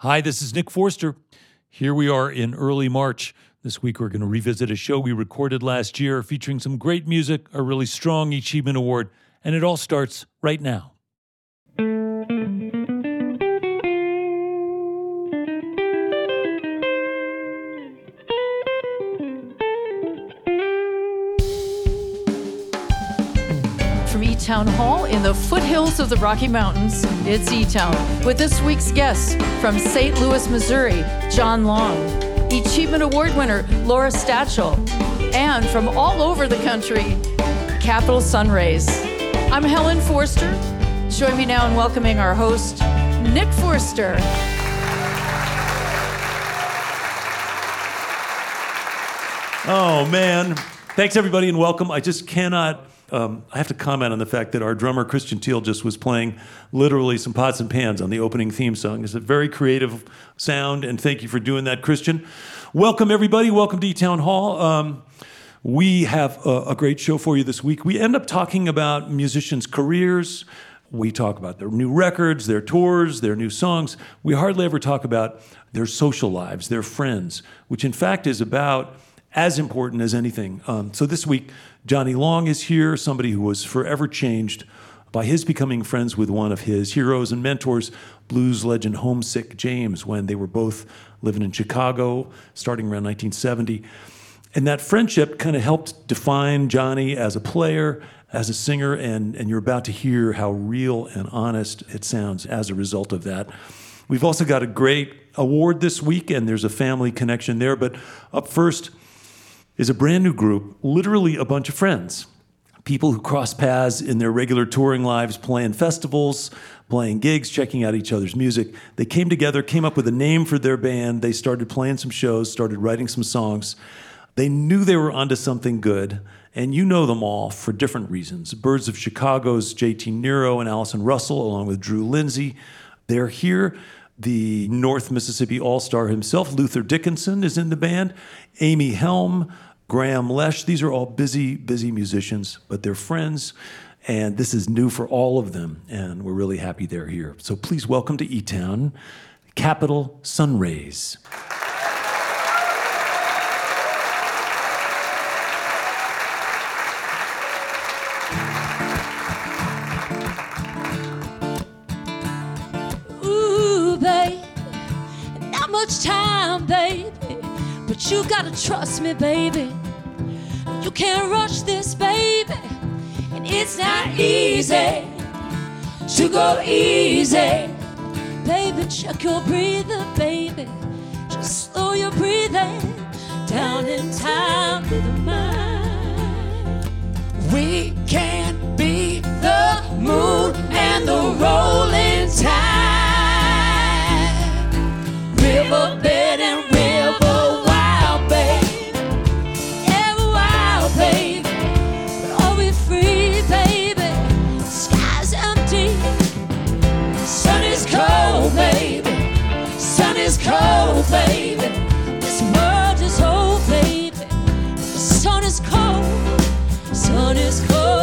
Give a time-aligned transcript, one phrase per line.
[0.00, 1.16] Hi, this is Nick Forster.
[1.70, 3.34] Here we are in early March.
[3.62, 7.08] This week, we're going to revisit a show we recorded last year featuring some great
[7.08, 9.08] music, a really strong eChievement Award,
[9.42, 10.95] and it all starts right now.
[24.56, 27.94] Town Hall in the foothills of the Rocky Mountains, it's E Town
[28.24, 30.18] with this week's guests from St.
[30.18, 31.94] Louis, Missouri, John Long,
[32.48, 34.78] eChievement Award winner Laura Stachel,
[35.34, 37.18] and from all over the country,
[37.82, 38.88] Capitol Sun Rays.
[39.52, 40.50] I'm Helen Forster.
[41.10, 42.80] Join me now in welcoming our host,
[43.34, 44.16] Nick Forster.
[49.68, 50.54] Oh, man.
[50.94, 51.90] Thanks, everybody, and welcome.
[51.90, 52.85] I just cannot.
[53.12, 55.96] Um, I have to comment on the fact that our drummer Christian Teele just was
[55.96, 56.40] playing
[56.72, 59.04] literally some pots and pans on the opening theme song.
[59.04, 60.04] It's a very creative
[60.36, 62.26] sound, and thank you for doing that, Christian.
[62.72, 63.48] Welcome, everybody.
[63.48, 64.60] Welcome to Town Hall.
[64.60, 65.04] Um,
[65.62, 67.84] we have a, a great show for you this week.
[67.84, 70.44] We end up talking about musicians' careers.
[70.90, 73.96] We talk about their new records, their tours, their new songs.
[74.24, 75.40] We hardly ever talk about
[75.72, 78.96] their social lives, their friends, which in fact is about
[79.36, 80.62] as important as anything.
[80.66, 81.50] Um, so this week,
[81.86, 84.64] Johnny Long is here, somebody who was forever changed
[85.12, 87.92] by his becoming friends with one of his heroes and mentors,
[88.26, 90.84] blues legend Homesick James, when they were both
[91.22, 93.84] living in Chicago starting around 1970.
[94.52, 99.36] And that friendship kind of helped define Johnny as a player, as a singer, and,
[99.36, 103.22] and you're about to hear how real and honest it sounds as a result of
[103.22, 103.48] that.
[104.08, 107.76] We've also got a great award this week, and there's a family connection there.
[107.76, 107.94] But
[108.32, 108.90] up first
[109.76, 112.26] is a brand new group, literally a bunch of friends.
[112.84, 116.50] People who cross paths in their regular touring lives, playing festivals,
[116.88, 118.72] playing gigs, checking out each other's music.
[118.94, 121.20] They came together, came up with a name for their band.
[121.20, 123.74] They started playing some shows, started writing some songs.
[124.36, 126.20] They knew they were onto something good,
[126.54, 128.54] and you know them all for different reasons.
[128.54, 132.54] Birds of Chicago's JT Nero and Allison Russell, along with Drew Lindsay.
[133.08, 133.76] They're here.
[134.18, 138.14] The North Mississippi All Star himself, Luther Dickinson, is in the band.
[138.60, 139.52] Amy Helm,
[139.90, 140.64] Grahame Lesh.
[140.64, 143.52] These are all busy, busy musicians, but they're friends.
[144.08, 145.82] And this is new for all of them.
[145.88, 147.34] And we're really happy they're here.
[147.38, 148.92] So please welcome to E Town,
[149.54, 151.18] Capitol Sun Rays.
[168.10, 169.72] You gotta trust me, baby.
[170.82, 172.54] You can't rush this, baby,
[173.32, 175.04] and it's not easy
[176.16, 177.68] to go easy.
[178.44, 180.68] Baby, check your breathing, baby.
[181.28, 182.80] Just slow your breathing
[183.46, 186.88] down in time with the mind.
[187.52, 192.76] We can beat the moon and the rolling tide.
[195.40, 196.65] Riverbed and
[210.58, 211.68] Cold, baby.
[212.20, 214.16] This world is old, baby.
[214.76, 216.40] The sun is cold.
[216.92, 217.95] Sun is cold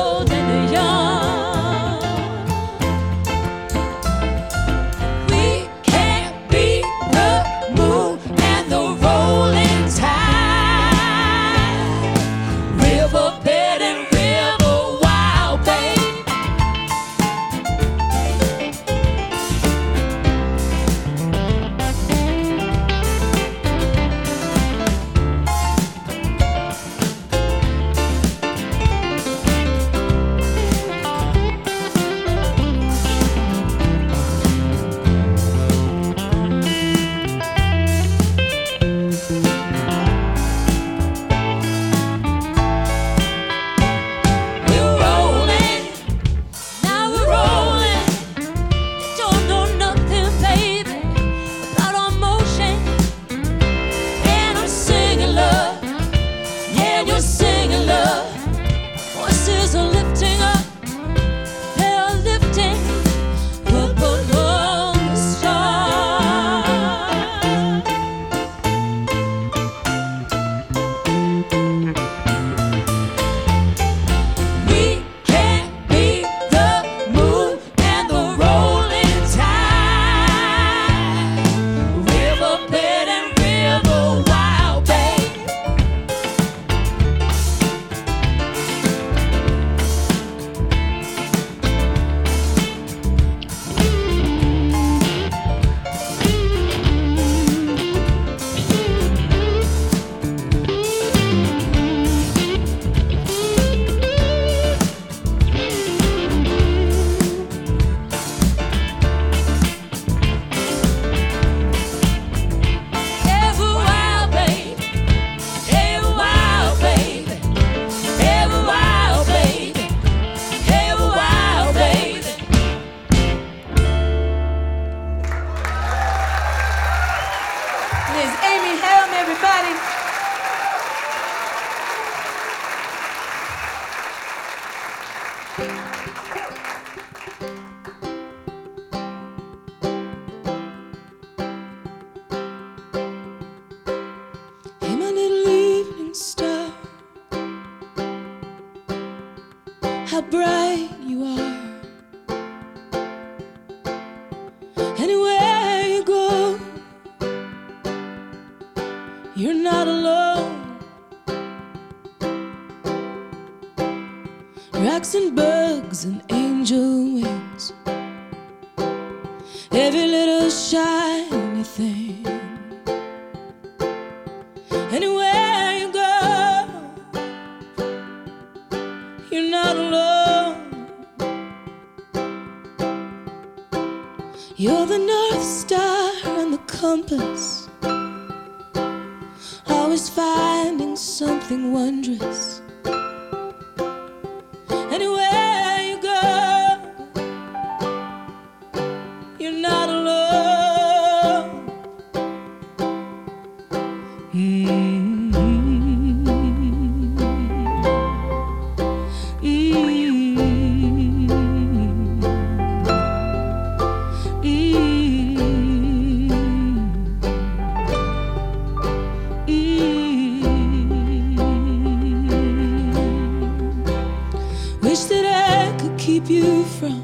[225.08, 227.02] that I could keep you from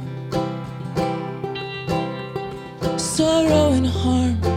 [2.98, 4.49] sorrow and harm.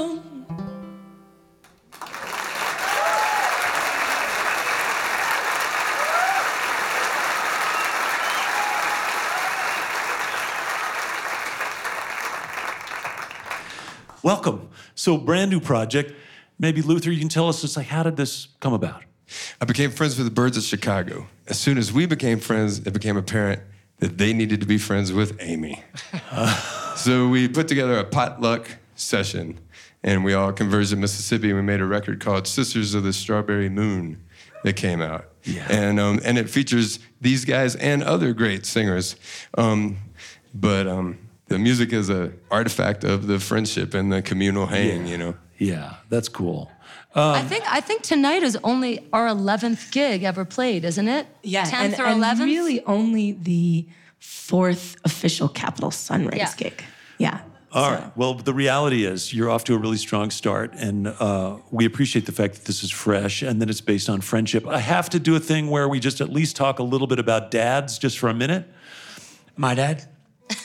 [0.00, 0.46] Alone.
[14.22, 14.68] Welcome.
[14.94, 16.14] So, brand new project.
[16.58, 19.02] Maybe Luther, you can tell us just like how did this come about?
[19.60, 21.26] I became friends with the Birds of Chicago.
[21.46, 23.62] As soon as we became friends, it became apparent
[23.98, 25.82] that they needed to be friends with Amy.
[26.96, 28.68] so we put together a potluck
[29.00, 29.58] session,
[30.02, 31.48] and we all converged in Mississippi.
[31.50, 34.22] And we made a record called "Sisters of the Strawberry Moon"
[34.64, 35.66] that came out, Yeah.
[35.70, 39.16] and um, and it features these guys and other great singers.
[39.56, 39.98] Um,
[40.54, 45.06] but um, the music is a artifact of the friendship and the communal hang.
[45.06, 45.34] You know.
[45.58, 46.70] Yeah, that's cool.
[47.14, 51.26] I think I think tonight is only our eleventh gig ever played, isn't it?
[51.42, 52.46] Yeah, tenth or eleventh.
[52.46, 53.86] really only the
[54.20, 56.52] fourth official Capitol Sun Rays Yeah.
[56.56, 56.84] gig.
[57.18, 57.40] Yeah.
[57.72, 58.16] All so- right.
[58.16, 62.26] Well, the reality is you're off to a really strong start, and uh, we appreciate
[62.26, 64.66] the fact that this is fresh and that it's based on friendship.
[64.66, 67.18] I have to do a thing where we just at least talk a little bit
[67.20, 68.66] about dads just for a minute.
[69.56, 70.08] My dad?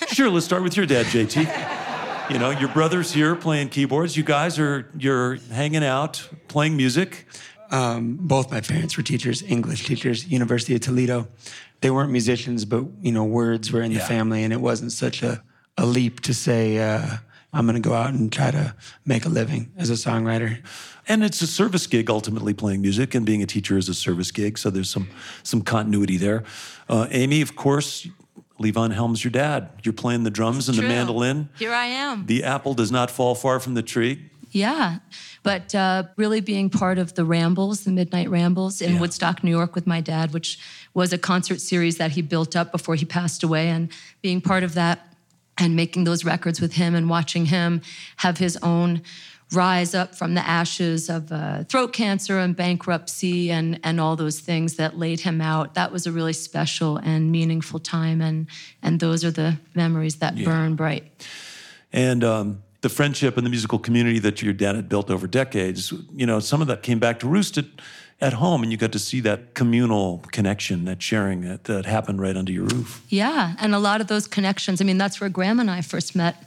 [0.07, 2.31] Sure, let's start with your dad, JT.
[2.31, 4.17] You know, your brother's here playing keyboards.
[4.17, 7.27] You guys are you're hanging out, playing music.
[7.69, 11.27] Um, both my parents were teachers, English teachers, University of Toledo.
[11.81, 14.07] They weren't musicians, but you know, words were in the Yeah.
[14.07, 15.43] family, and it wasn't such a,
[15.77, 17.17] a leap to say, uh,
[17.53, 20.59] "I'm going to go out and try to make a living as a songwriter."
[21.07, 24.31] And it's a service gig, ultimately playing music, and being a teacher is a service
[24.31, 24.57] gig.
[24.57, 25.07] So there's some
[25.43, 26.43] some continuity there.
[26.89, 28.07] Uh, Amy, of course,
[28.59, 29.69] Levon Helm's your dad.
[29.83, 31.49] You're playing the drums and the mandolin.
[31.59, 32.25] Here I am.
[32.25, 34.29] The apple does not fall far from the tree.
[34.51, 34.99] Yeah,
[35.43, 38.99] but uh, really being part of the Rambles, the Midnight Rambles in Yeah.
[39.01, 40.57] Woodstock, New York, with my dad, which
[40.93, 43.91] was a concert series that he built up before he passed away, and
[44.21, 45.04] being part of that
[45.57, 47.81] and making those records with him and watching him
[48.17, 49.01] have his own
[49.51, 54.39] rise up from the ashes of uh, throat cancer and bankruptcy and, and all those
[54.39, 55.75] things that laid him out.
[55.75, 58.47] That was a really special and meaningful time, and,
[58.81, 61.27] and those are the memories that burn bright.
[61.93, 65.93] And um, the friendship and the musical community that your dad had built over decades,
[66.13, 67.65] you know, some of that came back to roost at,
[68.21, 72.21] at home, and you got to see that communal connection, that sharing that, that happened
[72.21, 73.03] right under your roof.
[73.09, 74.81] Yeah, and a lot of those connections.
[74.81, 76.43] I mean, that's where Grahame and I first met.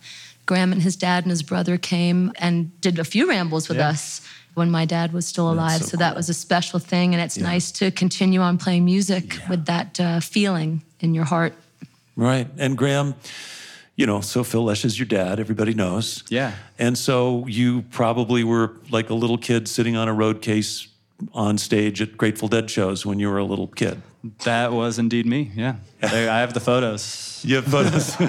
[0.47, 4.23] Grahame and his dad and his brother came and did a few rambles with us
[4.55, 5.83] when my dad was still alive.
[5.83, 9.39] so So, that was a special thing, and it's nice to continue on playing music
[9.49, 11.53] with that uh, feeling in your heart.
[12.17, 12.49] Right.
[12.57, 13.15] And Grahame,
[13.95, 16.25] you know, so Phil Lesh is your dad, everybody knows.
[16.29, 16.55] Yeah.
[16.79, 20.89] And so you probably were like a little kid sitting on a road case
[21.33, 24.01] on stage at Grateful Dead shows when you were a little kid.
[24.45, 25.51] That was indeed me.
[25.55, 27.41] Yeah, I have the photos.
[27.45, 28.17] You have photos.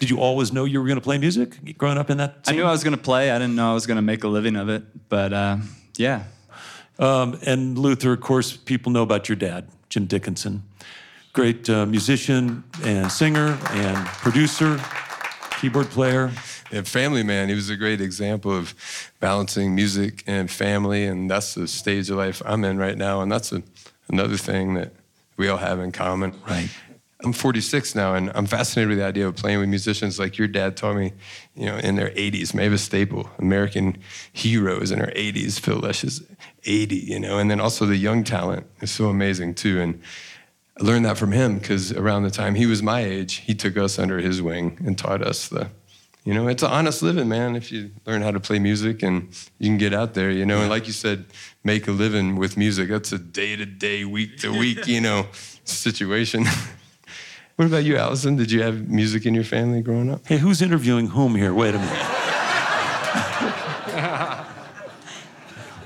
[0.00, 2.40] Did you always know you were going to play music growing up in that?
[2.46, 3.30] I knew I was going to play.
[3.30, 4.82] I didn't know I was going to make a living of it.
[5.08, 5.56] But uh,
[5.96, 6.24] yeah,
[6.98, 10.62] Um, and Luther, of course, people know about your dad, Jim Dickinson.
[11.32, 14.80] Great uh, musician and singer and producer,
[15.60, 16.30] keyboard player.
[16.76, 18.74] And family man, he was a great example of
[19.20, 23.32] balancing music and family, and that's the stage of life I'm in right now, and
[23.32, 23.62] that's a,
[24.08, 24.92] another thing that
[25.36, 26.34] we all have in common.
[26.46, 26.68] Right.
[27.24, 30.48] I'm 46 now, and I'm fascinated with the idea of playing with musicians like your
[30.48, 31.14] dad taught me,
[31.54, 32.52] you know, in their 80s.
[32.52, 33.96] Mavis Staple, American
[34.32, 35.58] heroes in her 80s.
[35.58, 36.22] Phil Lesh is
[36.64, 39.80] 80, you know, and then also the young talent is so amazing too.
[39.80, 40.02] And
[40.78, 43.78] I learned that from him because around the time he was my age, he took
[43.78, 45.70] us under his wing and taught us the,
[46.26, 47.54] you know, it's an honest living, man.
[47.54, 49.28] If you learn how to play music and
[49.60, 51.26] you can get out there, you know, and like you said,
[51.62, 52.88] make a living with music.
[52.88, 55.28] That's a day to day, week to week, you know,
[55.64, 56.44] situation.
[57.56, 58.34] what about you, Allison?
[58.34, 60.26] Did you have music in your family growing up?
[60.26, 61.54] Hey, who's interviewing whom here?
[61.54, 61.92] Wait a minute.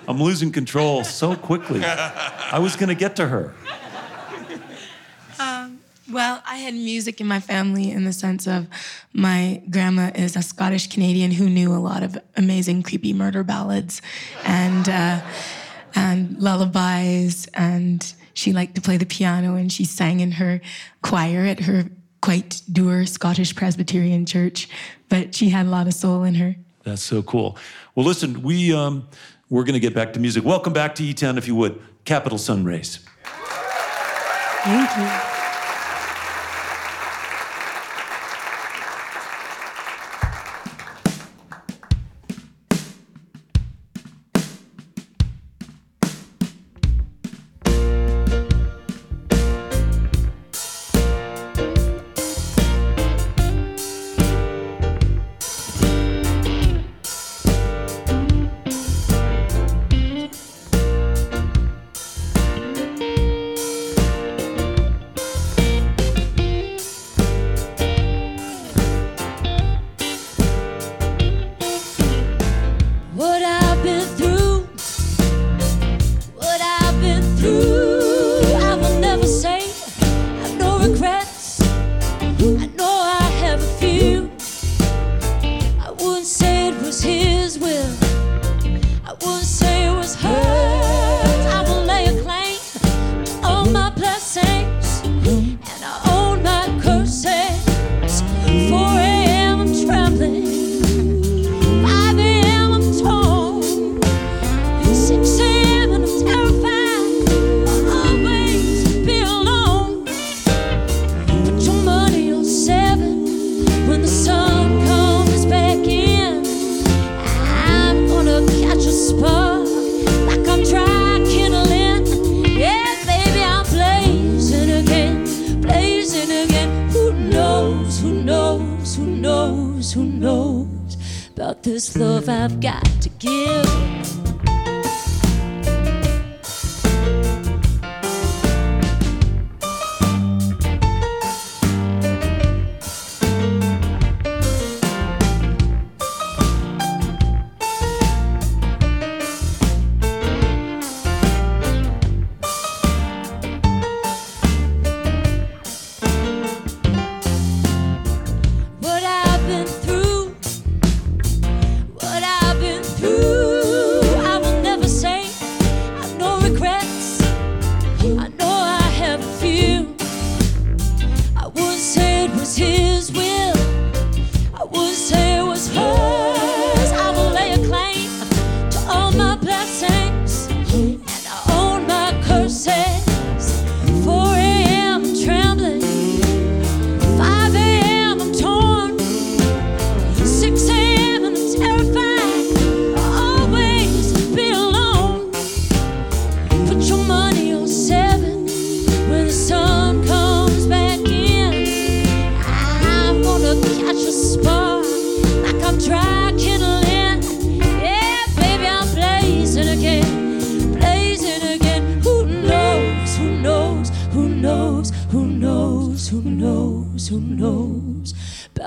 [0.08, 1.84] I'm losing control so quickly.
[1.84, 3.54] I was going to get to her.
[6.10, 8.66] Well, I had music in my family in the sense of
[9.12, 14.02] my grandma is a Scottish Canadian who knew a lot of amazing creepy murder ballads
[14.44, 15.20] and uh,
[15.94, 20.60] and lullabies, and she liked to play the piano and she sang in her
[21.02, 21.84] choir at her
[22.20, 24.68] quite dour Scottish Presbyterian church,
[25.08, 26.56] but she had a lot of soul in her.
[26.82, 27.56] That's so cool.
[27.94, 29.06] Well, listen, we um,
[29.48, 30.44] we're going to get back to music.
[30.44, 31.80] Welcome back to eTown, if you would.
[32.04, 32.98] Capitol Sun Rays.
[34.64, 35.29] Thank you.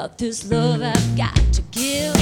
[0.04, 2.12] About this love I've got to give?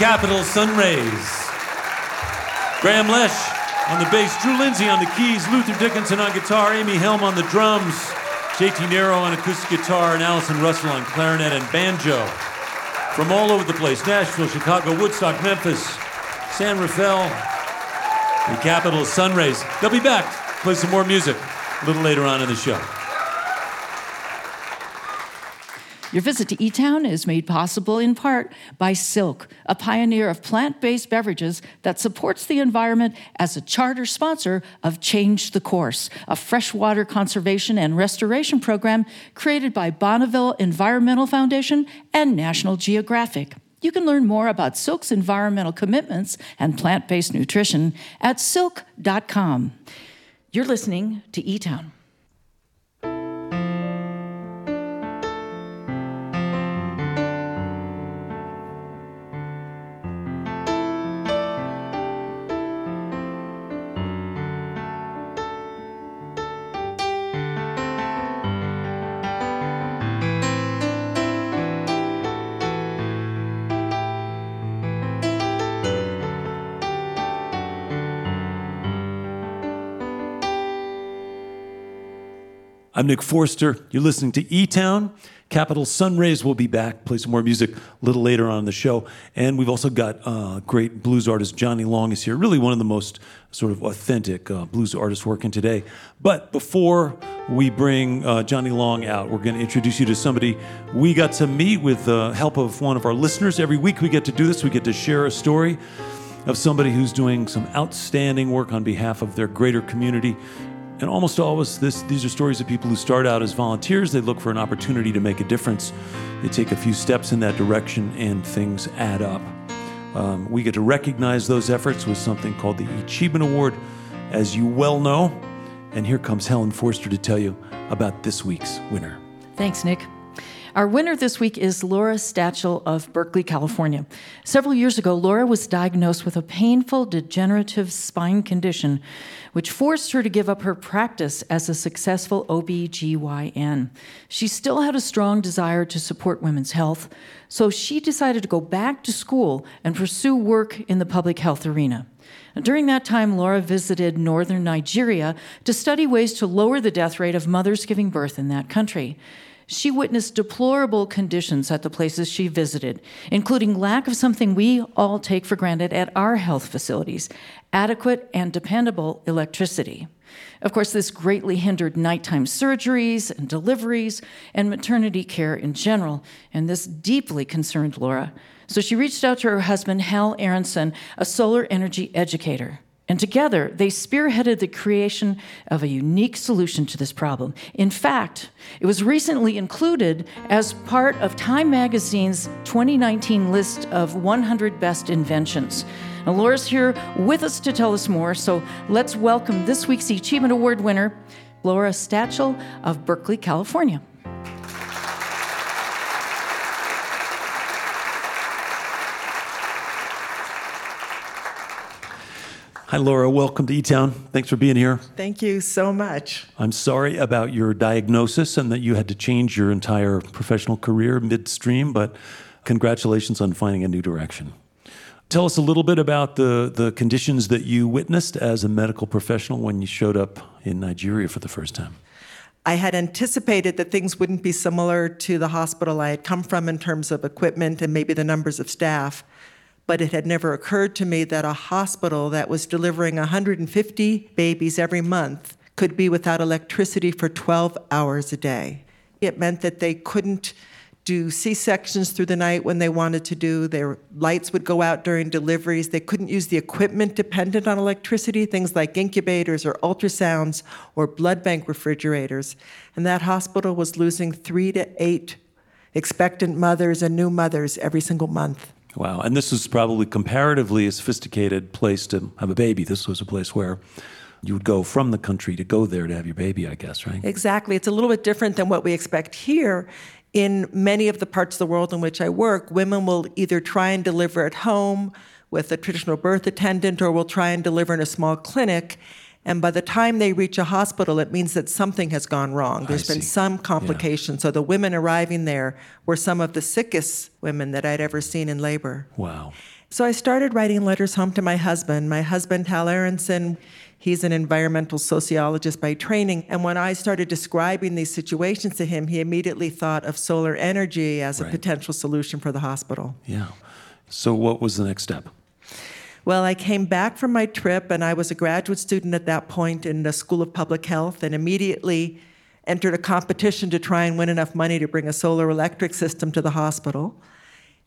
[0.00, 0.68] That's the Capitol Sun
[2.80, 6.94] Grahame Lesh on the bass, Drew Lindsay on the keys, Luther Dickinson on guitar, Amy
[6.94, 7.94] Helm on the drums,
[8.56, 12.24] JT Nero on acoustic guitar, and Allison Russell on clarinet and banjo.
[13.14, 15.84] From all over the place Nashville, Chicago, Woodstock, Memphis,
[16.52, 17.28] San Rafael,
[18.48, 19.62] the Capitol Sun Rays.
[19.80, 20.24] They'll be back,
[20.62, 21.36] play some more music
[21.82, 22.80] a little later on in the show.
[26.12, 30.42] Your visit to E Town is made possible in part by Silk, a pioneer of
[30.42, 36.10] plant based beverages that supports the environment as a charter sponsor of Change the Course,
[36.26, 43.54] a freshwater conservation and restoration program created by Bonneville Environmental Foundation and National Geographic.
[43.80, 49.72] You can learn more about Silk's environmental commitments and plant based nutrition at silk.com.
[50.50, 51.60] You're listening to E
[83.00, 83.78] I'm Nick Forster.
[83.90, 85.14] You're listening to E Town.
[85.48, 88.64] Capitol Sun Rays will be back, play some more music a little later on in
[88.66, 89.06] the show.
[89.34, 92.78] And we've also got uh, great blues artist Johnny Long is here, really one of
[92.78, 93.18] the most
[93.52, 95.82] sort of authentic uh, blues artists working today.
[96.20, 97.16] But before
[97.48, 100.58] we bring uh, Johnny Long out, we're going to introduce you to somebody
[100.92, 103.58] we got to meet with the help of one of our listeners.
[103.58, 105.78] Every week we get to do this, we get to share a story
[106.46, 110.36] of somebody who's doing some outstanding work on behalf of their greater community.
[111.00, 114.12] And almost always, this, these are stories of people who start out as volunteers.
[114.12, 115.94] They look for an opportunity to make a difference.
[116.42, 119.40] They take a few steps in that direction, and things add up.
[120.14, 123.74] Um, we get to recognize those efforts with something called the eChievement Award,
[124.30, 125.32] as you well know.
[125.92, 127.56] And here comes Helen Forster to tell you
[127.88, 129.18] about this week's winner.
[129.56, 130.06] Thanks, Nick.
[130.72, 134.06] Our winner this week is Laura Stachel of Berkeley, California.
[134.44, 139.00] Several years ago, Laura was diagnosed with a painful degenerative spine condition,
[139.52, 143.90] which forced her to give up her practice as a successful OB/GYN.
[144.28, 147.08] She still had a strong desire to support women's health,
[147.48, 151.66] so she decided to go back to school and pursue work in the public health
[151.66, 152.06] arena.
[152.54, 157.34] During that time, Laura visited northern Nigeria to study ways to lower the death rate
[157.34, 159.18] of mothers giving birth in that country.
[159.72, 165.20] She witnessed deplorable conditions at the places she visited, including lack of something we all
[165.20, 167.28] take for granted at our health facilities
[167.72, 170.08] adequate and dependable electricity.
[170.60, 174.20] Of course, this greatly hindered nighttime surgeries and deliveries
[174.54, 178.32] and maternity care in general, and this deeply concerned Laura.
[178.66, 182.80] So she reached out to her husband, Hal Aronson, a solar energy educator.
[183.10, 187.54] And together, they spearheaded the creation of a unique solution to this problem.
[187.74, 194.78] In fact, it was recently included as part of Time Magazine's 2019 list of 100
[194.78, 195.84] best inventions.
[196.24, 200.52] Now, Laura's here with us to tell us more, so let's welcome this week's eChievement
[200.52, 201.12] Award winner,
[201.64, 204.00] Laura Stachel of Berkeley, California.
[212.90, 213.30] Hi, Laura.
[213.30, 214.10] Welcome to E Town.
[214.32, 214.96] Thanks for being here.
[214.96, 216.48] Thank you so much.
[216.58, 221.20] I'm sorry about your diagnosis and that you had to change your entire professional career
[221.20, 222.16] midstream, but
[222.64, 224.54] congratulations on finding a new direction.
[225.28, 229.06] Tell us a little bit about the, the conditions that you witnessed as a medical
[229.06, 231.94] professional when you showed up in Nigeria for the first time.
[232.66, 236.68] I had anticipated that things wouldn't be similar to the hospital I had come from
[236.68, 239.22] in terms of equipment and maybe the numbers of staff
[239.90, 244.78] but it had never occurred to me that a hospital that was delivering 150 babies
[244.78, 248.84] every month could be without electricity for 12 hours a day.
[249.20, 250.52] It meant that they couldn't
[251.04, 253.66] do C sections through the night when they wanted to do.
[253.66, 255.88] Their lights would go out during deliveries.
[255.88, 260.62] They couldn't use the equipment dependent on electricity, things like incubators or ultrasounds
[260.94, 262.54] or blood bank refrigerators.
[262.94, 265.34] And that hospital was losing three to eight
[265.94, 268.72] expectant mothers and new mothers every single month.
[268.96, 269.20] Wow.
[269.20, 272.84] And this was probably comparatively a sophisticated place to have a baby.
[272.84, 273.78] This was a place where
[274.42, 277.06] you would go from the country to go there to have your baby, I guess,
[277.06, 277.22] right?
[277.24, 277.76] Exactly.
[277.76, 279.88] It's a little bit different than what we expect here.
[280.32, 283.60] In many of the parts of the world in which I work, women will either
[283.60, 285.12] try and deliver at home
[285.50, 288.98] with a traditional birth attendant or will try and deliver in a small clinic.
[289.44, 292.84] And by the time they reach a hospital, it means that something has gone wrong.
[292.84, 294.34] There's been some complication.
[294.34, 294.40] Yeah.
[294.40, 298.50] So the women arriving there were some of the sickest women that I'd ever seen
[298.50, 299.06] in labor.
[299.16, 299.54] Wow.
[299.88, 302.10] So I started writing letters home to my husband.
[302.10, 303.56] My husband, Hal Aronson,
[303.98, 306.44] he's an environmental sociologist by training.
[306.48, 311.22] And when I started describing these situations to him, he immediately thought of solar energy
[311.22, 311.48] as right.
[311.48, 313.16] a potential solution for the hospital.
[313.26, 313.48] Yeah.
[314.08, 315.30] So what was the next step?
[316.24, 319.48] Well, I came back from my trip, and I was a graduate student at that
[319.48, 322.20] point in the School of Public Health, and immediately
[322.66, 326.30] entered a competition to try and win enough money to bring a solar electric system
[326.32, 327.20] to the hospital.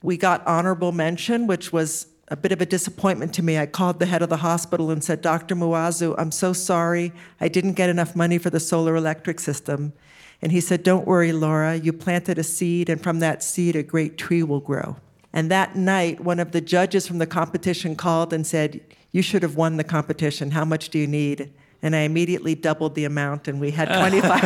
[0.01, 3.59] We got honorable mention, which was a bit of a disappointment to me.
[3.59, 5.55] I called the head of the hospital and said, Dr.
[5.55, 7.13] Muazu, I'm so sorry.
[7.39, 9.93] I didn't get enough money for the solar electric system.
[10.41, 11.75] And he said, Don't worry, Laura.
[11.75, 14.97] You planted a seed, and from that seed, a great tree will grow.
[15.33, 18.79] And that night, one of the judges from the competition called and said,
[19.11, 20.51] You should have won the competition.
[20.51, 21.51] How much do you need?
[21.81, 24.43] And I immediately doubled the amount, and we had 25.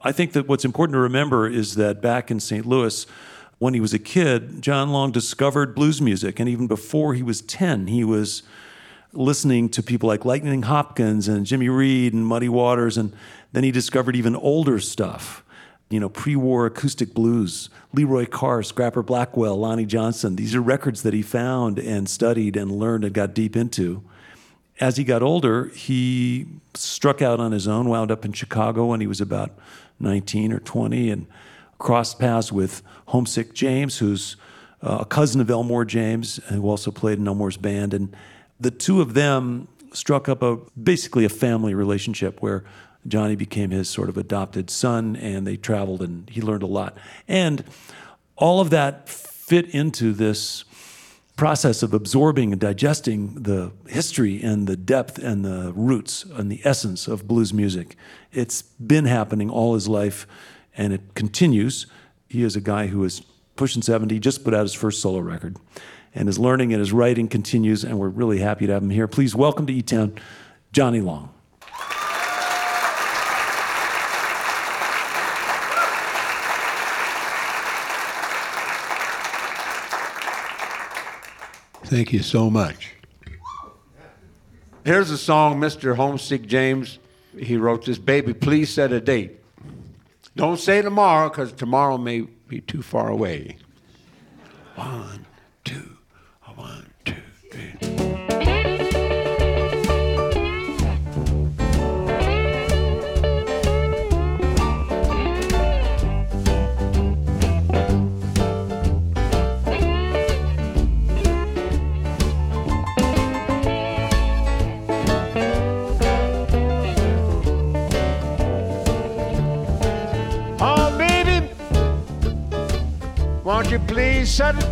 [0.00, 2.64] I think that what's important to remember is that back in St.
[2.64, 3.04] Louis,
[3.58, 6.38] when he was a kid, John Long discovered blues music.
[6.38, 8.44] And even before he was 10, he was
[9.12, 12.96] listening to people like Lightning Hopkins and Jimmy Reed and Muddy Waters.
[12.96, 13.12] And
[13.50, 15.44] then he discovered even older stuff,
[15.90, 20.36] you know, pre war acoustic blues, Leroy Carr, Scrapper Blackwell, Lonnie Johnson.
[20.36, 24.02] These are records that he found and studied and learned and got deep into.
[24.78, 29.00] As he got older, he struck out on his own, wound up in Chicago when
[29.00, 29.50] he was about
[29.98, 31.26] 19 or 20, and
[31.78, 34.36] crossed paths with Homesick James, who's
[34.82, 37.92] uh, a cousin of Elmore James, who also played in Elmore's band.
[37.92, 38.16] And
[38.58, 42.64] the two of them struck up a basically a family relationship where
[43.06, 46.96] Johnny became his sort of adopted son, and they traveled and he learned a lot.
[47.26, 47.64] And
[48.36, 50.64] all of that fit into this
[51.36, 56.60] process of absorbing and digesting the history and the depth and the roots and the
[56.64, 57.96] essence of blues music.
[58.30, 60.26] It's been happening all his life,
[60.76, 61.86] and it continues.
[62.28, 63.22] He is a guy who is
[63.56, 65.56] pushing 70, just put out his first solo record,
[66.14, 69.08] and his learning and his writing continues, and we're really happy to have him here.
[69.08, 70.14] Please welcome to E Town,
[70.72, 71.32] Johnny Long.
[81.90, 82.94] Thank you so much.
[84.84, 85.96] Here's a song Mr.
[85.96, 87.00] Homesick James,
[87.36, 89.40] he wrote this, Baby, please set a date.
[90.36, 93.56] Don't say tomorrow, because tomorrow may be too far away.
[94.76, 95.26] One,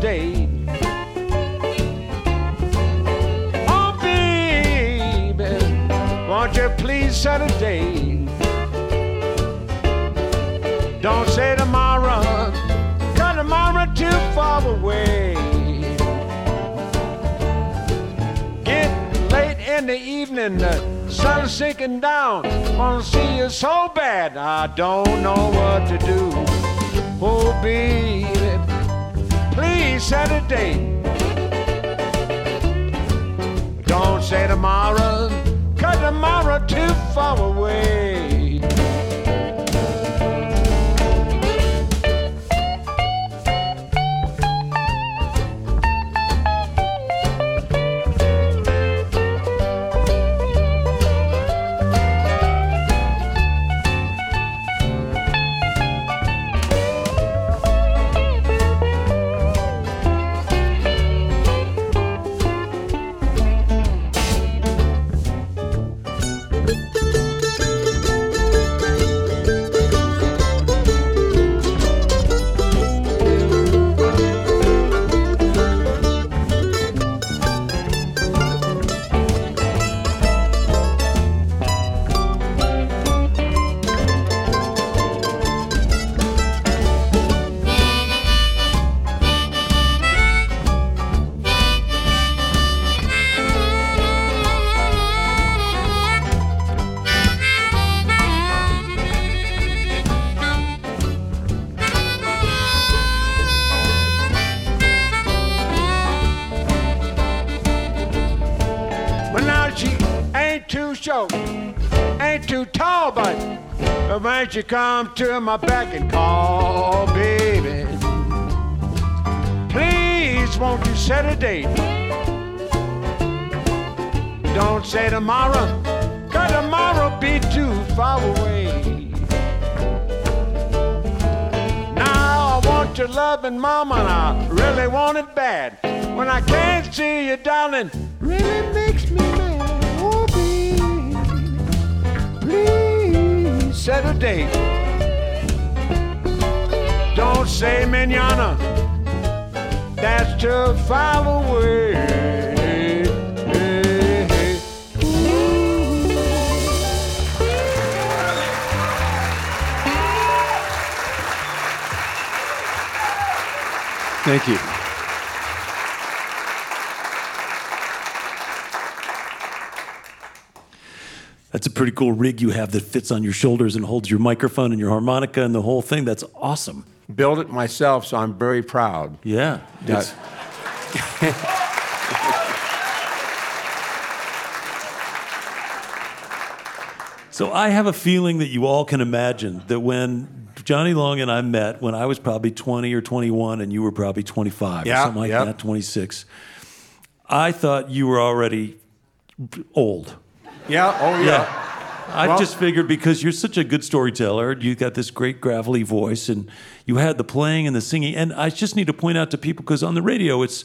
[0.01, 0.49] date?
[3.69, 5.45] Oh, baby,
[6.27, 8.27] won't you please date?
[11.03, 12.51] Don't say tomorrow,
[13.15, 15.35] cause tomorrow too far away.
[18.65, 18.91] Get
[19.31, 22.45] late in the evening, the sun's sinking down.
[22.79, 26.31] Wanna see you so bad, I don't know what to do.
[27.21, 28.38] Oh, baby,
[30.31, 31.03] a date.
[33.85, 35.29] Don't say tomorrow,
[35.77, 38.18] cause tomorrow too far away.
[114.49, 117.85] Don't you come to my back and call, baby?
[119.69, 121.67] Please, won't you set a date?
[124.55, 125.83] Don't say tomorrow,
[126.31, 129.11] cause tomorrow be too far away.
[131.95, 135.77] Now I want your loving mama, and I really want it bad.
[136.17, 139.85] When I can't see you, darling, really makes me mad.
[140.01, 141.15] Oh, baby,
[142.41, 142.88] please
[143.89, 144.53] set a date.
[147.17, 148.55] Don't say manana,
[149.97, 151.95] that's too far away.
[164.27, 164.68] Thank you.
[171.53, 174.21] That's a pretty cool rig you have that fits on your shoulders and holds your
[174.21, 176.05] microphone and your harmonica and the whole thing.
[176.05, 176.85] That's awesome.
[177.15, 179.19] Built it myself, so I'm very proud.
[179.25, 179.61] Yeah.
[179.87, 180.15] That-
[187.39, 191.31] So I have a feeling that you all can imagine that when Johnny Long and
[191.31, 194.91] I met when I was probably 20 or 21 and you were probably 25 or
[194.91, 195.47] something like yep.
[195.47, 196.25] that, 26.
[197.29, 198.81] I thought you were already
[199.73, 200.17] old.
[200.69, 201.65] Yeah, oh yeah.
[202.13, 205.83] I Well- just figured because you're such a good storyteller, you got this great gravelly
[205.83, 206.49] voice, and
[206.87, 208.15] you had the playing and the singing.
[208.15, 210.65] And I just need to point out to people because on the radio, it's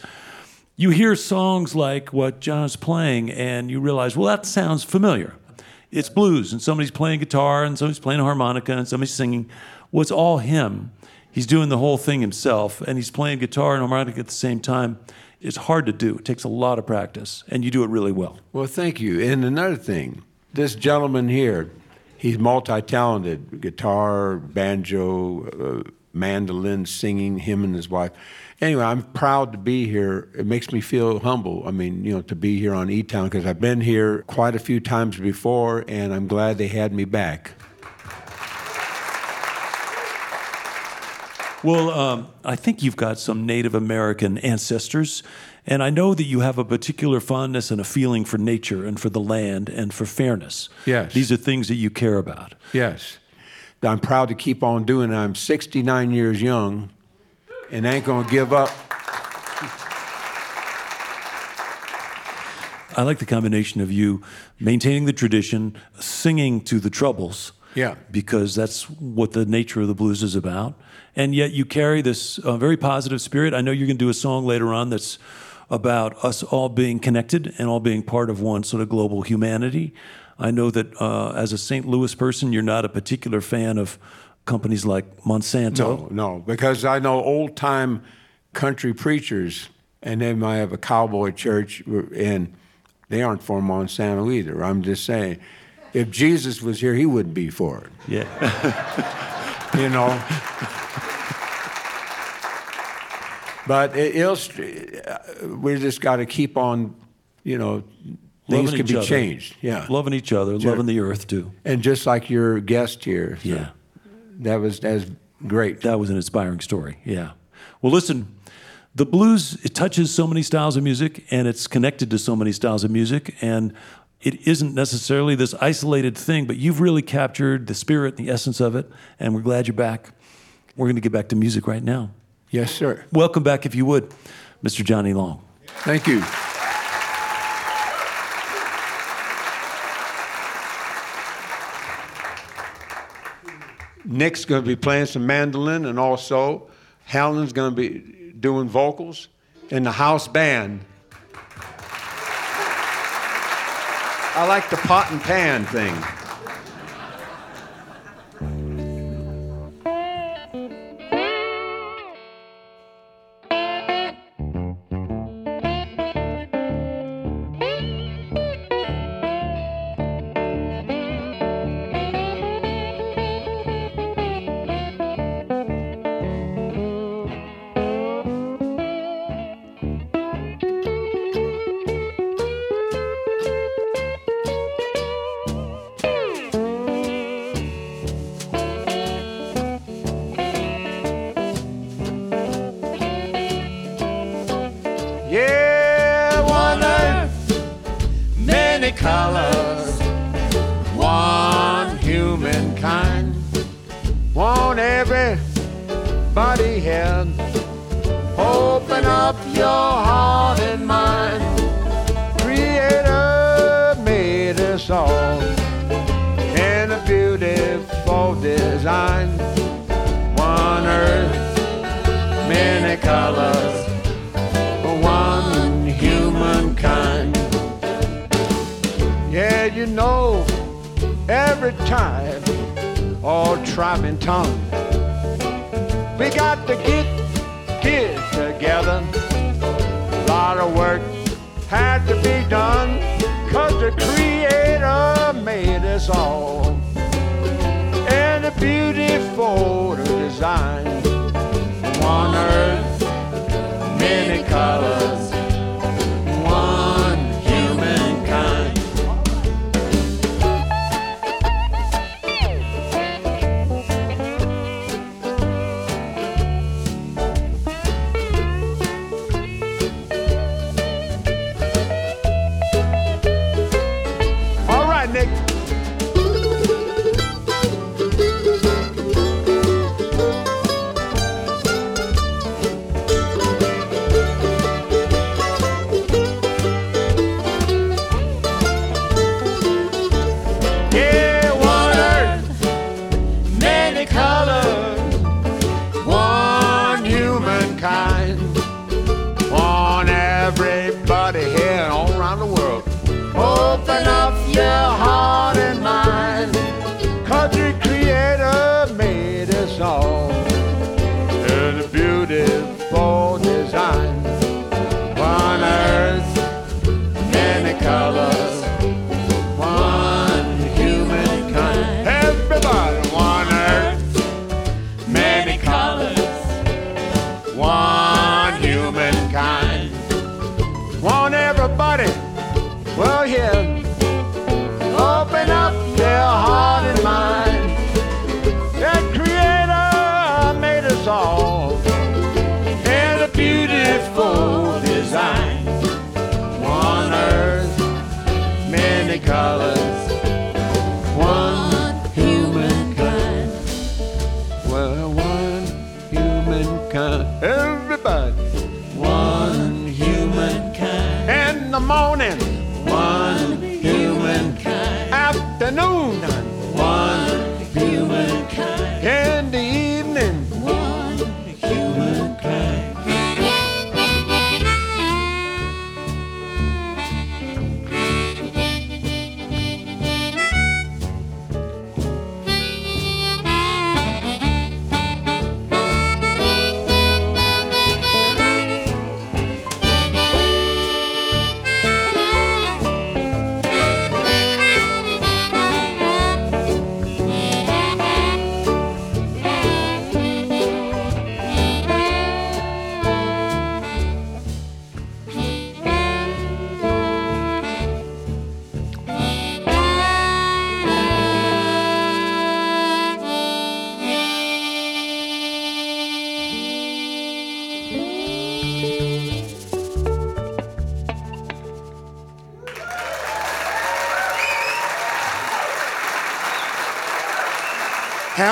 [0.77, 5.33] you hear songs like what John's playing, and you realize, well, that sounds familiar.
[5.91, 9.49] It's blues, and somebody's playing guitar, and somebody's playing harmonica, and somebody's singing.
[9.91, 10.91] Well, it's all him.
[11.29, 14.59] He's doing the whole thing himself, and he's playing guitar and harmonica at the same
[14.59, 14.97] time.
[15.43, 16.15] It's hard to do.
[16.15, 18.39] It takes a lot of practice, and you do it really well.
[18.53, 19.19] Well, thank you.
[19.21, 20.23] And another thing,
[20.53, 21.69] this gentleman here,
[22.17, 27.39] he's multi-talented: guitar, banjo, uh, mandolin, singing.
[27.39, 28.11] Him and his wife.
[28.61, 30.29] Anyway, I'm proud to be here.
[30.33, 31.67] It makes me feel humble.
[31.67, 34.55] I mean, you know, to be here on E Town because I've been here quite
[34.55, 37.51] a few times before, and I'm glad they had me back.
[41.63, 45.23] Well, um, I think you've got some Native American ancestors,
[45.65, 48.99] and I know that you have a particular fondness and a feeling for nature and
[48.99, 50.67] for the land and for fairness.
[50.85, 51.13] Yes.
[51.13, 52.55] These are things that you care about.
[52.73, 53.17] Yes.
[53.81, 55.15] I'm proud to keep on doing it.
[55.15, 56.89] I'm 69 years young
[57.71, 58.69] and ain't going to give up.
[62.95, 64.21] I like the combination of you
[64.59, 67.53] maintaining the tradition, singing to the troubles.
[67.75, 67.95] Yeah.
[68.11, 70.79] Because that's what the nature of the blues is about.
[71.15, 73.53] And yet you carry this uh, very positive spirit.
[73.53, 75.19] I know you're going to do a song later on that's
[75.69, 79.93] about us all being connected and all being part of one sort of global humanity.
[80.39, 81.87] I know that uh, as a St.
[81.87, 83.97] Louis person, you're not a particular fan of
[84.45, 85.77] companies like Monsanto.
[85.77, 88.03] No, no, because I know old time
[88.53, 89.69] country preachers,
[90.01, 92.53] and they might have a cowboy church, and
[93.09, 94.63] they aren't for Monsanto either.
[94.63, 95.39] I'm just saying,
[95.93, 97.91] if Jesus was here, he wouldn't be for it.
[98.07, 99.69] Yeah.
[99.77, 100.09] you know.
[103.65, 106.95] But it, it'll, uh, we just got to keep on,
[107.43, 107.83] you know,
[108.49, 109.05] things Loving can be other.
[109.05, 109.55] changed.
[109.61, 109.85] Yeah.
[109.89, 111.51] Loving each other, loving the earth too.
[111.63, 113.37] And just like your guest here.
[113.41, 113.69] so Yeah.
[114.39, 115.05] That was that's
[115.47, 115.81] great.
[115.81, 116.97] That was an inspiring story.
[117.05, 117.31] Yeah.
[117.81, 118.35] Well, listen,
[118.95, 122.51] the blues it touches so many styles of music and it's connected to so many
[122.51, 123.73] styles of music and
[124.23, 128.61] it isn't necessarily this isolated thing, but you've really captured the spirit, and the essence
[128.61, 130.11] of it, and we're glad you're back.
[130.77, 132.11] We're going to get back to music right now.
[132.49, 133.03] Yes, sir.
[133.11, 134.13] Welcome back, if you would,
[134.63, 134.83] Mr.
[134.83, 135.43] Johnny Long.
[135.65, 136.23] Thank you.
[144.05, 146.69] Nick's going to be playing some mandolin, and also
[147.03, 149.27] Helen's going to be doing vocals
[149.69, 150.81] in the house band.
[154.35, 156.22] I like the pot and pan thing.
[231.63, 232.43] Every time,
[233.23, 234.59] all tribe and tongue,
[236.19, 237.05] we got to get,
[237.81, 239.01] get together.
[239.61, 241.01] A lot of work
[241.69, 242.99] had to be done,
[243.49, 246.42] cause the Creator made us all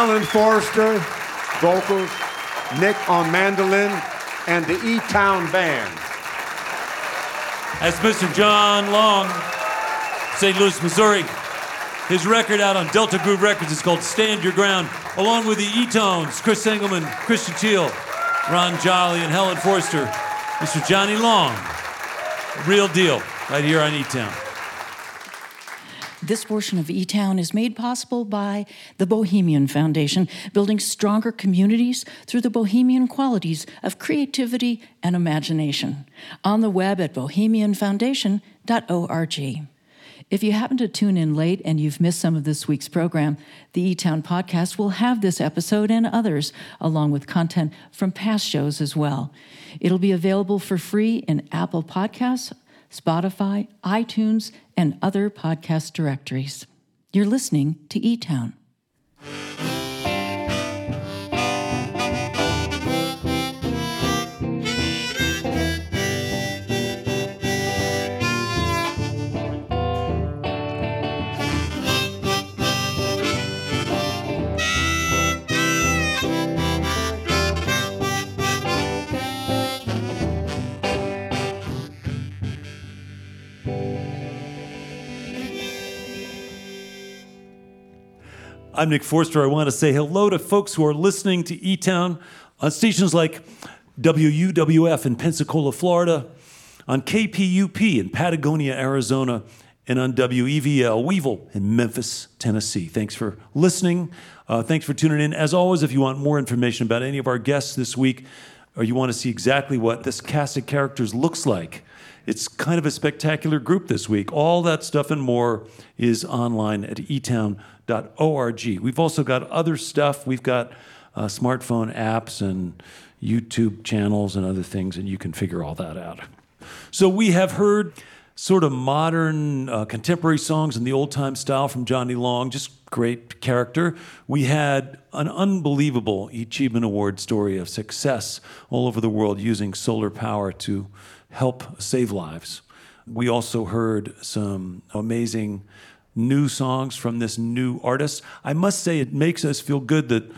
[0.02, 0.98] Helen Forster,
[1.60, 2.10] vocals,
[2.80, 3.92] Nick on mandolin,
[4.48, 5.96] and the eTown Band.
[7.80, 8.34] That's Mr.
[8.34, 9.30] John Long,
[10.38, 10.58] St.
[10.58, 11.24] Louis, Missouri.
[12.08, 15.66] His record out on Delta Groove Records is called Stand Your Ground, along with the
[15.80, 17.92] E-Tones, Chris Engelman, Christian Teele,
[18.52, 20.06] Ron Jolly, and Helen Forster.
[20.58, 20.84] Mr.
[20.88, 21.56] Johnny Long.
[22.66, 23.22] Real deal,
[23.52, 24.51] right here on eTown.
[26.32, 28.66] This portion of E Town is made possible by
[28.98, 36.06] the Bohemian Foundation, building stronger communities through the bohemian qualities of creativity and imagination.
[36.46, 39.68] On the web at bohemianfoundation.org.
[40.30, 43.36] If you happen to tune in late and you've missed some of this week's program,
[43.74, 48.48] the E Town podcast will have this episode and others, along with content from past
[48.48, 49.34] shows as well.
[49.82, 52.54] It'll be available for free in Apple Podcasts,
[52.92, 56.68] Spotify, iTunes, and other podcast directories.
[57.14, 58.18] You're listening to E
[88.74, 89.44] I'm Nick Forster.
[89.44, 92.18] I want to say hello to folks who are listening to E Town
[92.62, 93.42] on stations like
[94.00, 96.28] WUWF in Pensacola, Florida,
[96.88, 99.44] on KPUP in Patagonia, Arizona,
[99.90, 102.88] and on WEVL Weevil in Memphis, Tennessee.
[102.88, 104.10] Thanks for listening.
[104.48, 105.34] Uh, thanks for tuning in.
[105.34, 108.24] As always, if you want more information about any of our guests this week,
[108.78, 111.84] or you want to see exactly what this cast of characters looks like,
[112.26, 114.32] it's kind of a spectacular group this week.
[114.32, 115.66] All that stuff and more
[115.98, 118.80] is online at etown.org.
[118.80, 120.28] We've also got other stuff.
[120.28, 120.72] We've got
[121.16, 122.82] uh, smartphone apps and
[123.22, 126.20] YouTube channels and other things, and you can figure all that out.
[126.92, 127.94] So we have heard
[128.36, 132.84] sort of modern uh, contemporary songs in the old time style from Johnny Long, just
[132.86, 133.96] great character.
[134.28, 140.10] We had an unbelievable eChievement Award story of success all over the world using solar
[140.10, 140.88] power to
[141.32, 142.62] help save lives.
[143.12, 145.64] We also heard some amazing
[146.16, 148.22] new songs from this new artist.
[148.44, 150.32] I must say, it makes us feel good that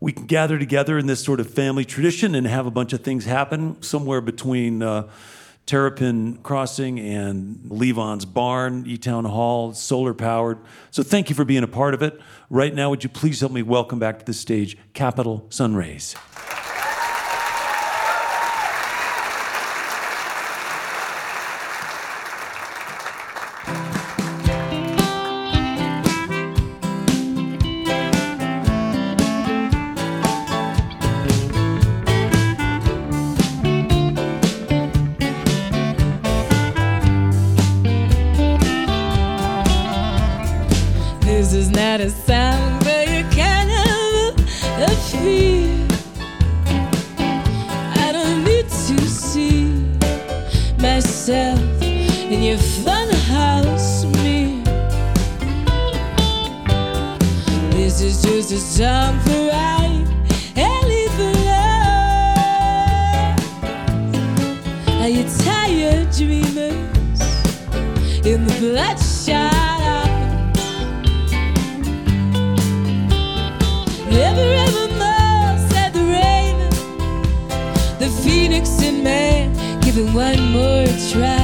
[0.00, 3.02] we can gather together in this sort of family tradition and have a bunch of
[3.02, 4.82] things happen somewhere between.
[4.82, 5.08] Uh,
[5.66, 10.58] Terrapin Crossing and Levon's Barn, E Town Hall, solar powered.
[10.90, 12.20] So thank you for being a part of it.
[12.48, 16.16] Right now, would you please help me welcome back to the stage Capitol Sun Rays?
[51.30, 54.64] Myself in your funhouse mirror.
[57.70, 59.39] This is just a song for
[80.00, 81.39] one more try.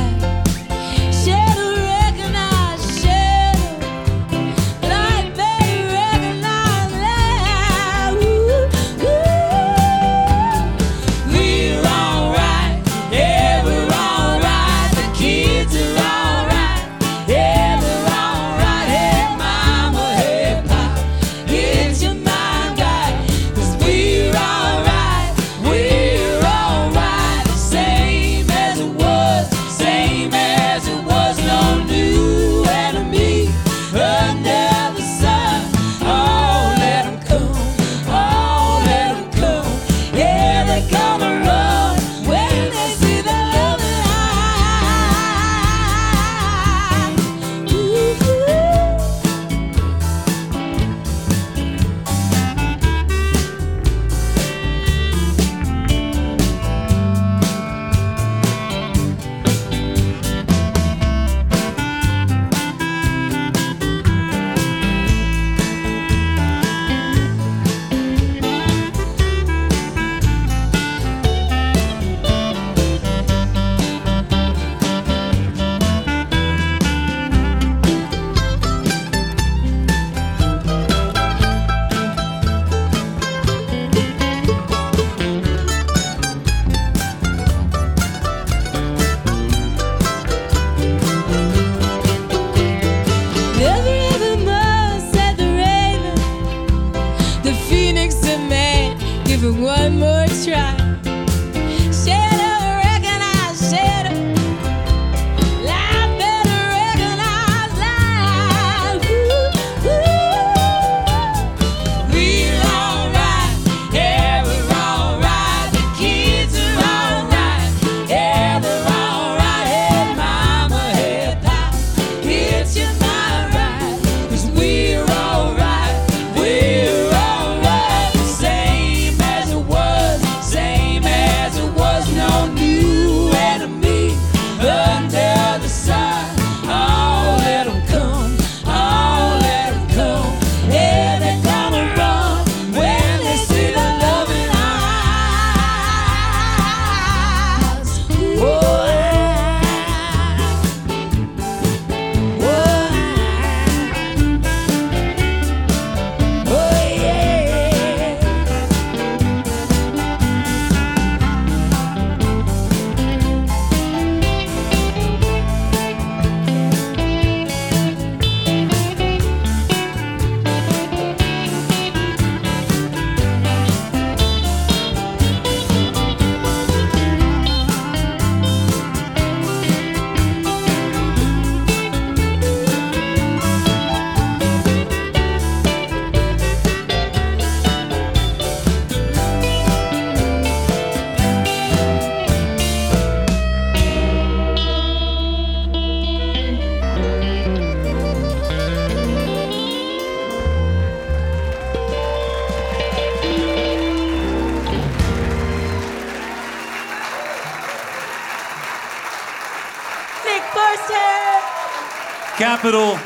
[212.56, 212.96] Capital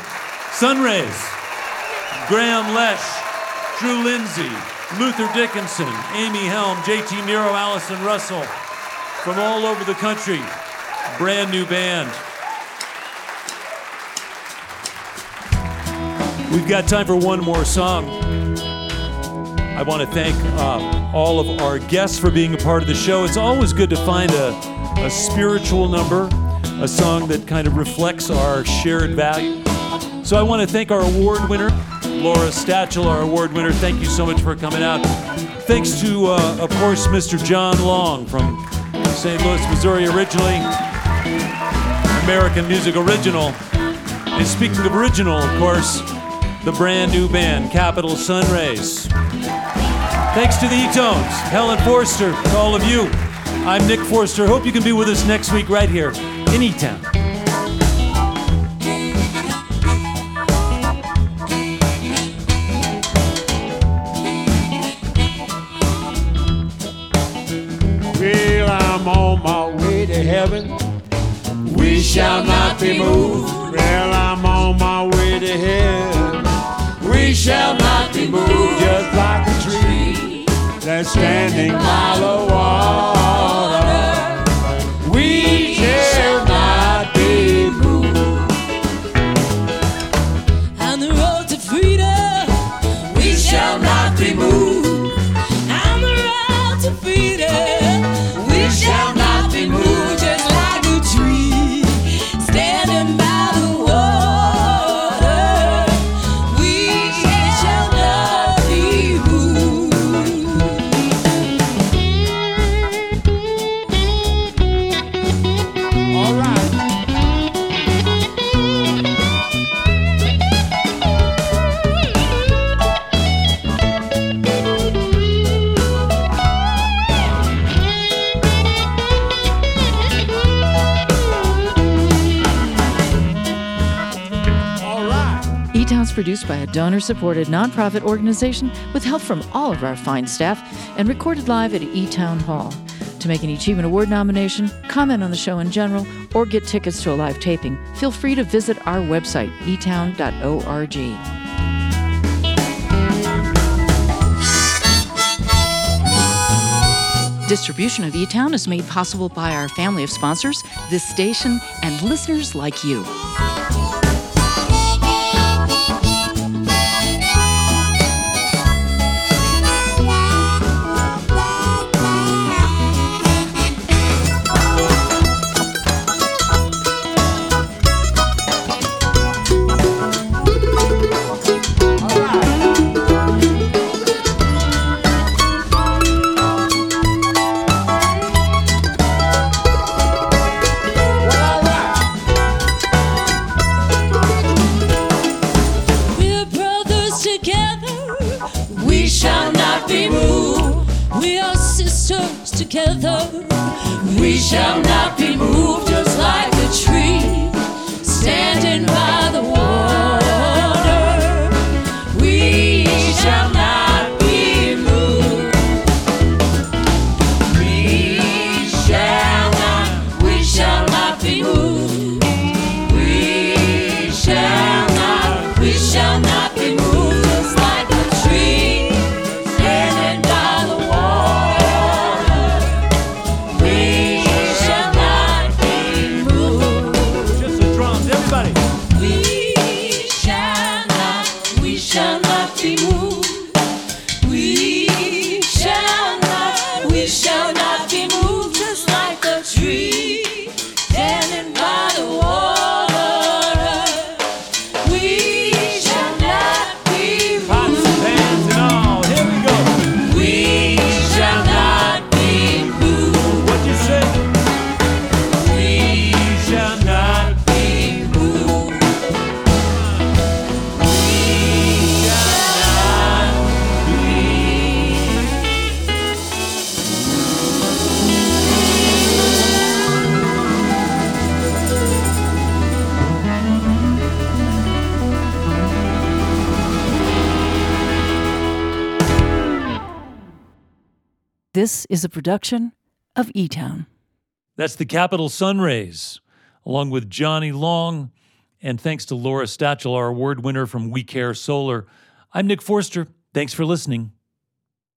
[0.53, 1.19] Sunrays,
[2.27, 3.03] Grahame Lesh,
[3.79, 4.47] Drew Lindsay,
[4.97, 8.43] Luther Dickinson, Amy Helm, JT Nero, Allison Russell,
[9.23, 10.39] from all over the country.
[11.17, 12.07] Brand new band.
[16.53, 18.07] We've got time for one more song.
[19.75, 22.95] I want to thank uh, all of our guests for being a part of the
[22.95, 23.25] show.
[23.25, 24.53] It's always good to find a,
[24.99, 26.29] a spiritual number,
[26.81, 29.63] a song that kind of reflects our shared value.
[30.25, 31.69] So I want to thank our award winner,
[32.07, 33.71] Laura Stachel, our award winner.
[33.71, 35.05] Thank you so much for coming out.
[35.67, 37.43] Thanks to, uh, of course, Mr.
[37.43, 38.57] John Long from
[39.13, 39.39] St.
[39.43, 40.55] Louis, Missouri, originally.
[42.23, 43.53] American Music Original.
[43.75, 45.99] And speaking of original, of course,
[46.65, 49.05] the brand new band, Capitol Sun Rays.
[50.33, 53.07] Thanks to the E-Tones, Helen Forster, to all of you.
[53.67, 54.47] I'm Nick Forster.
[54.47, 56.11] Hope you can be with us next week right here
[56.59, 56.99] eTown.
[68.19, 70.77] Well, I'm on my way to heaven.
[71.73, 73.51] We shall not be moved.
[73.73, 77.09] Well, I'm on my way to heaven.
[77.09, 80.45] We shall not be moved, just like a tree
[80.81, 83.80] that's standing by the water.
[137.01, 140.61] Supported nonprofit organization with help from all of our fine staff
[140.97, 142.71] and recorded live at E Town Hall.
[143.19, 147.03] To make an eChievement Award nomination, comment on the show in general, or get tickets
[147.03, 150.95] to a live taping, feel free to visit our website, etown.org.
[157.49, 162.01] Distribution of E Town is made possible by our family of sponsors, this station, and
[162.01, 163.03] listeners like you.
[202.71, 203.29] Together.
[204.17, 205.30] We shall not be
[292.01, 292.71] is a production
[293.15, 293.85] of E Town.
[294.55, 296.19] That's the Capitol Sun Rays
[296.65, 298.11] along with Johnny Long.
[298.59, 301.85] And thanks to Laura Stachel, our award winner from We Care Solar.
[302.33, 303.07] I'm Nick Forster.
[303.35, 304.13] Thanks for listening.